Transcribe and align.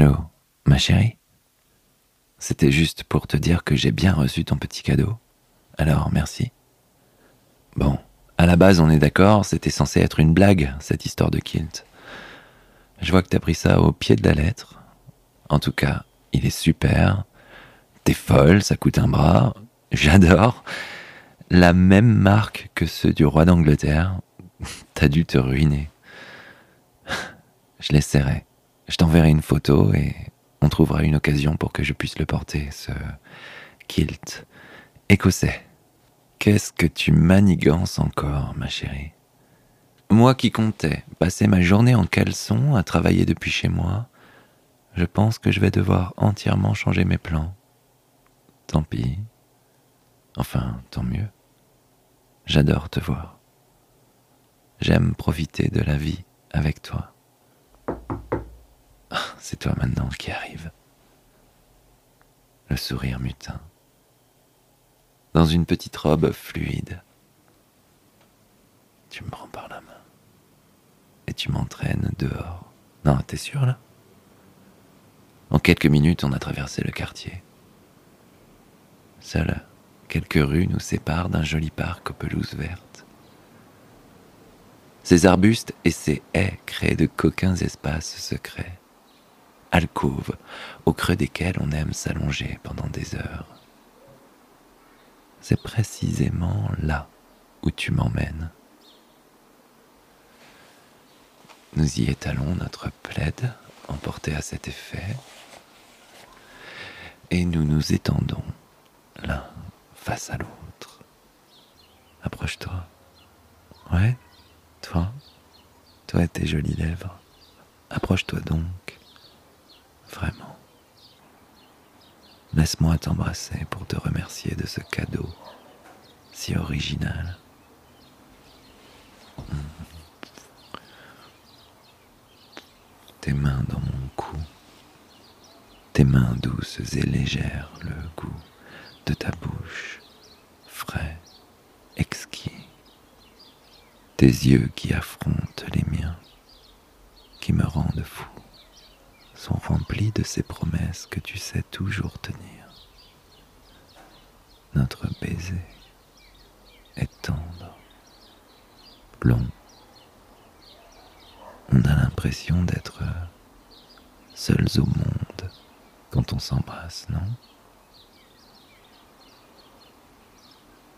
Allô, 0.00 0.16
ma 0.64 0.78
chérie? 0.78 1.18
C'était 2.38 2.72
juste 2.72 3.04
pour 3.04 3.26
te 3.26 3.36
dire 3.36 3.64
que 3.64 3.76
j'ai 3.76 3.92
bien 3.92 4.14
reçu 4.14 4.46
ton 4.46 4.56
petit 4.56 4.82
cadeau. 4.82 5.18
Alors, 5.76 6.10
merci. 6.10 6.52
Bon, 7.76 7.98
à 8.38 8.46
la 8.46 8.56
base, 8.56 8.80
on 8.80 8.88
est 8.88 8.98
d'accord, 8.98 9.44
c'était 9.44 9.68
censé 9.68 10.00
être 10.00 10.18
une 10.18 10.32
blague, 10.32 10.74
cette 10.80 11.04
histoire 11.04 11.30
de 11.30 11.38
kilt. 11.38 11.84
Je 13.02 13.10
vois 13.10 13.22
que 13.22 13.28
t'as 13.28 13.40
pris 13.40 13.54
ça 13.54 13.78
au 13.78 13.92
pied 13.92 14.16
de 14.16 14.26
la 14.26 14.32
lettre. 14.32 14.80
En 15.50 15.58
tout 15.58 15.72
cas, 15.72 16.04
il 16.32 16.46
est 16.46 16.48
super. 16.48 17.24
T'es 18.04 18.14
folle, 18.14 18.62
ça 18.62 18.78
coûte 18.78 18.96
un 18.96 19.08
bras. 19.08 19.52
J'adore. 19.92 20.64
La 21.50 21.74
même 21.74 22.14
marque 22.14 22.70
que 22.74 22.86
ceux 22.86 23.12
du 23.12 23.26
roi 23.26 23.44
d'Angleterre. 23.44 24.18
T'as 24.94 25.08
dû 25.08 25.26
te 25.26 25.36
ruiner. 25.36 25.90
Je 27.80 27.92
l'essaierai. 27.92 28.46
Je 28.90 28.96
t'enverrai 28.96 29.30
une 29.30 29.40
photo 29.40 29.94
et 29.94 30.16
on 30.60 30.68
trouvera 30.68 31.04
une 31.04 31.14
occasion 31.14 31.56
pour 31.56 31.72
que 31.72 31.84
je 31.84 31.92
puisse 31.92 32.18
le 32.18 32.26
porter, 32.26 32.68
ce 32.72 32.90
kilt 33.86 34.44
écossais. 35.08 35.64
Qu'est-ce 36.40 36.72
que 36.72 36.86
tu 36.86 37.12
manigances 37.12 38.00
encore, 38.00 38.52
ma 38.56 38.68
chérie? 38.68 39.12
Moi 40.10 40.34
qui 40.34 40.50
comptais 40.50 41.04
passer 41.20 41.46
ma 41.46 41.60
journée 41.60 41.94
en 41.94 42.04
caleçon 42.04 42.74
à 42.74 42.82
travailler 42.82 43.24
depuis 43.24 43.52
chez 43.52 43.68
moi, 43.68 44.08
je 44.96 45.04
pense 45.04 45.38
que 45.38 45.52
je 45.52 45.60
vais 45.60 45.70
devoir 45.70 46.12
entièrement 46.16 46.74
changer 46.74 47.04
mes 47.04 47.18
plans. 47.18 47.54
Tant 48.66 48.82
pis. 48.82 49.20
Enfin, 50.36 50.82
tant 50.90 51.04
mieux. 51.04 51.28
J'adore 52.44 52.88
te 52.90 52.98
voir. 52.98 53.38
J'aime 54.80 55.14
profiter 55.14 55.68
de 55.68 55.80
la 55.80 55.96
vie 55.96 56.24
avec 56.50 56.82
toi. 56.82 57.14
Ah, 59.10 59.22
c'est 59.38 59.58
toi 59.58 59.74
maintenant 59.76 60.08
qui 60.08 60.30
arrive. 60.30 60.70
Le 62.68 62.76
sourire 62.76 63.18
mutin 63.18 63.60
dans 65.34 65.44
une 65.44 65.66
petite 65.66 65.96
robe 65.96 66.32
fluide. 66.32 67.02
Tu 69.10 69.24
me 69.24 69.30
prends 69.30 69.48
par 69.48 69.68
la 69.68 69.80
main 69.80 70.00
et 71.26 71.34
tu 71.34 71.50
m'entraînes 71.50 72.12
dehors. 72.18 72.72
Non, 73.04 73.18
t'es 73.26 73.36
sûr 73.36 73.64
là? 73.66 73.78
En 75.50 75.58
quelques 75.58 75.86
minutes, 75.86 76.22
on 76.24 76.32
a 76.32 76.38
traversé 76.38 76.82
le 76.82 76.92
quartier. 76.92 77.42
Seules 79.20 79.60
quelques 80.08 80.34
rues 80.44 80.68
nous 80.68 80.80
séparent 80.80 81.28
d'un 81.28 81.42
joli 81.42 81.70
parc 81.70 82.10
aux 82.10 82.14
pelouses 82.14 82.54
vertes. 82.54 83.04
Ces 85.02 85.26
arbustes 85.26 85.74
et 85.84 85.90
ces 85.90 86.22
haies 86.34 86.60
créent 86.66 86.96
de 86.96 87.06
coquins 87.06 87.56
espaces 87.56 88.16
secrets, 88.16 88.78
alcôves 89.72 90.36
au 90.86 90.92
creux 90.92 91.16
desquels 91.16 91.58
on 91.60 91.70
aime 91.72 91.92
s'allonger 91.92 92.58
pendant 92.62 92.88
des 92.88 93.14
heures 93.14 93.46
c'est 95.40 95.60
précisément 95.60 96.70
là 96.82 97.08
où 97.62 97.70
tu 97.70 97.92
m'emmènes. 97.92 98.50
Nous 101.74 102.00
y 102.00 102.10
étalons 102.10 102.54
notre 102.56 102.90
plaid 103.02 103.52
emporté 103.88 104.34
à 104.34 104.42
cet 104.42 104.68
effet 104.68 105.16
et 107.30 107.44
nous 107.44 107.64
nous 107.64 107.92
étendons 107.92 108.42
l'un 109.22 109.44
face 109.94 110.30
à 110.30 110.36
l'autre. 110.36 111.00
Approche-toi. 112.22 112.86
Ouais, 113.92 114.16
toi, 114.82 115.12
toi 116.06 116.22
et 116.24 116.28
tes 116.28 116.46
jolies 116.46 116.74
lèvres. 116.74 117.18
Approche-toi 117.88 118.40
donc. 118.40 118.89
Vraiment. 120.12 120.56
Laisse-moi 122.52 122.98
t'embrasser 122.98 123.64
pour 123.70 123.86
te 123.86 123.96
remercier 123.96 124.54
de 124.56 124.66
ce 124.66 124.80
cadeau 124.80 125.28
si 126.32 126.56
original. 126.56 127.36
Tes 133.20 133.32
mains 133.32 133.62
dans 133.68 133.80
mon 133.80 134.08
cou, 134.16 134.36
tes 135.92 136.04
mains 136.04 136.34
douces 136.42 136.80
et 136.96 137.02
légères, 137.02 137.70
le 137.82 137.94
goût 138.16 138.34
de 139.06 139.14
ta 139.14 139.30
bouche, 139.30 140.00
frais, 140.66 141.18
exquis, 141.96 142.66
tes 144.16 144.26
yeux 144.26 144.70
qui 144.74 144.92
affrontent 144.94 145.64
les 145.74 145.84
miens, 145.84 146.16
qui 147.40 147.52
me 147.52 147.64
rendent 147.64 148.04
fou 148.04 148.26
sont 149.40 149.54
remplis 149.54 150.12
de 150.12 150.22
ces 150.22 150.42
promesses 150.42 151.06
que 151.06 151.18
tu 151.18 151.38
sais 151.38 151.62
toujours 151.70 152.18
tenir. 152.18 152.68
Notre 154.74 155.08
baiser 155.18 155.62
est 156.96 157.10
tendre, 157.22 157.74
long. 159.22 159.46
On 161.72 161.82
a 161.84 161.96
l'impression 161.96 162.62
d'être 162.64 163.02
seuls 164.34 164.68
au 164.76 164.84
monde 164.84 165.50
quand 166.10 166.34
on 166.34 166.38
s'embrasse, 166.38 167.06
non? 167.08 167.22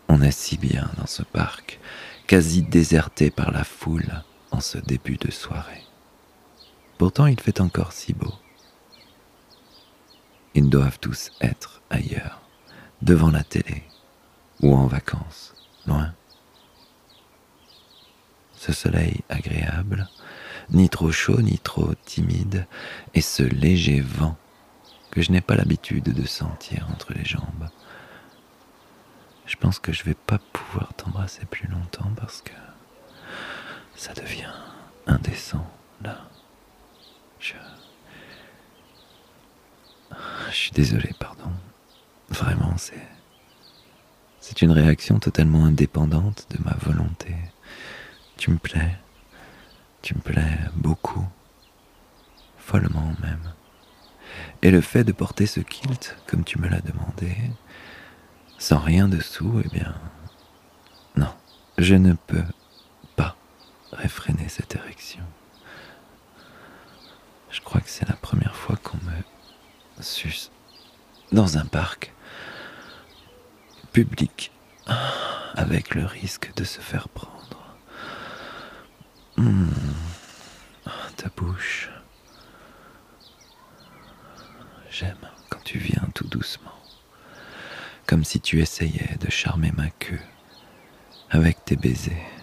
On 0.09 0.21
est 0.21 0.31
si 0.31 0.57
bien 0.57 0.89
dans 0.97 1.07
ce 1.07 1.23
parc, 1.23 1.79
quasi 2.27 2.61
déserté 2.61 3.31
par 3.31 3.51
la 3.51 3.63
foule 3.63 4.21
en 4.51 4.59
ce 4.59 4.79
début 4.79 5.15
de 5.15 5.31
soirée. 5.31 5.85
Pourtant 6.97 7.25
il 7.25 7.39
fait 7.39 7.61
encore 7.61 7.91
si 7.91 8.13
beau. 8.13 8.33
Ils 10.53 10.69
doivent 10.69 10.99
tous 10.99 11.31
être 11.41 11.81
ailleurs, 11.89 12.41
devant 13.01 13.31
la 13.31 13.43
télé 13.43 13.83
ou 14.61 14.75
en 14.75 14.85
vacances, 14.87 15.55
loin. 15.87 16.13
Ce 18.55 18.71
soleil 18.71 19.21
agréable, 19.29 20.07
ni 20.69 20.89
trop 20.89 21.11
chaud 21.11 21.41
ni 21.41 21.57
trop 21.57 21.93
timide, 22.05 22.67
et 23.13 23.21
ce 23.21 23.43
léger 23.43 23.99
vent 23.99 24.37
que 25.11 25.21
je 25.21 25.31
n'ai 25.31 25.41
pas 25.41 25.55
l'habitude 25.55 26.13
de 26.13 26.25
sentir 26.25 26.87
entre 26.91 27.13
les 27.13 27.25
jambes. 27.25 27.69
Je 29.45 29.55
pense 29.57 29.79
que 29.79 29.91
je 29.91 30.03
vais 30.03 30.13
pas 30.13 30.39
pouvoir 30.53 30.93
t'embrasser 30.93 31.45
plus 31.45 31.67
longtemps 31.67 32.11
parce 32.15 32.41
que 32.41 32.53
ça 33.95 34.13
devient 34.13 34.53
indécent 35.05 35.67
là. 36.01 36.29
Je... 37.43 37.53
Suis 40.51 40.71
désolé, 40.71 41.11
pardon. 41.19 41.51
Vraiment, 42.29 42.77
c'est... 42.77 43.07
C'est 44.39 44.61
une 44.61 44.71
réaction 44.71 45.19
totalement 45.19 45.65
indépendante 45.65 46.47
de 46.51 46.63
ma 46.63 46.73
volonté. 46.75 47.35
Tu 48.37 48.51
me 48.51 48.57
plais. 48.57 48.97
Tu 50.01 50.15
me 50.15 50.21
plais 50.21 50.57
beaucoup. 50.75 51.25
Follement 52.57 53.13
même. 53.21 53.53
Et 54.61 54.71
le 54.71 54.81
fait 54.81 55.03
de 55.03 55.11
porter 55.11 55.45
ce 55.45 55.59
kilt, 55.59 56.15
comme 56.27 56.43
tu 56.43 56.59
me 56.59 56.69
l'as 56.69 56.81
demandé, 56.81 57.35
sans 58.57 58.79
rien 58.79 59.07
dessous, 59.07 59.61
eh 59.65 59.69
bien... 59.69 59.95
Non, 61.15 61.33
je 61.77 61.95
ne 61.95 62.13
peux 62.13 62.45
pas 63.15 63.35
réfréner 63.91 64.47
cette 64.49 64.75
érection. 64.75 65.23
Je 67.53 67.61
crois 67.61 67.81
que 67.81 67.89
c'est 67.89 68.09
la 68.09 68.15
première 68.15 68.55
fois 68.55 68.75
qu'on 68.77 68.97
me 68.97 70.01
suce 70.01 70.51
dans 71.31 71.59
un 71.59 71.65
parc 71.65 72.11
public 73.91 74.51
avec 75.53 75.93
le 75.93 76.03
risque 76.03 76.51
de 76.55 76.63
se 76.63 76.81
faire 76.81 77.07
prendre. 77.09 77.75
Hmm. 79.37 79.69
Ta 81.15 81.29
bouche. 81.37 81.91
J'aime 84.89 85.29
quand 85.49 85.63
tu 85.63 85.77
viens 85.77 86.09
tout 86.15 86.27
doucement, 86.27 86.73
comme 88.07 88.23
si 88.23 88.41
tu 88.41 88.61
essayais 88.61 89.15
de 89.19 89.29
charmer 89.29 89.71
ma 89.77 89.91
queue 89.91 90.19
avec 91.29 91.63
tes 91.65 91.75
baisers. 91.75 92.42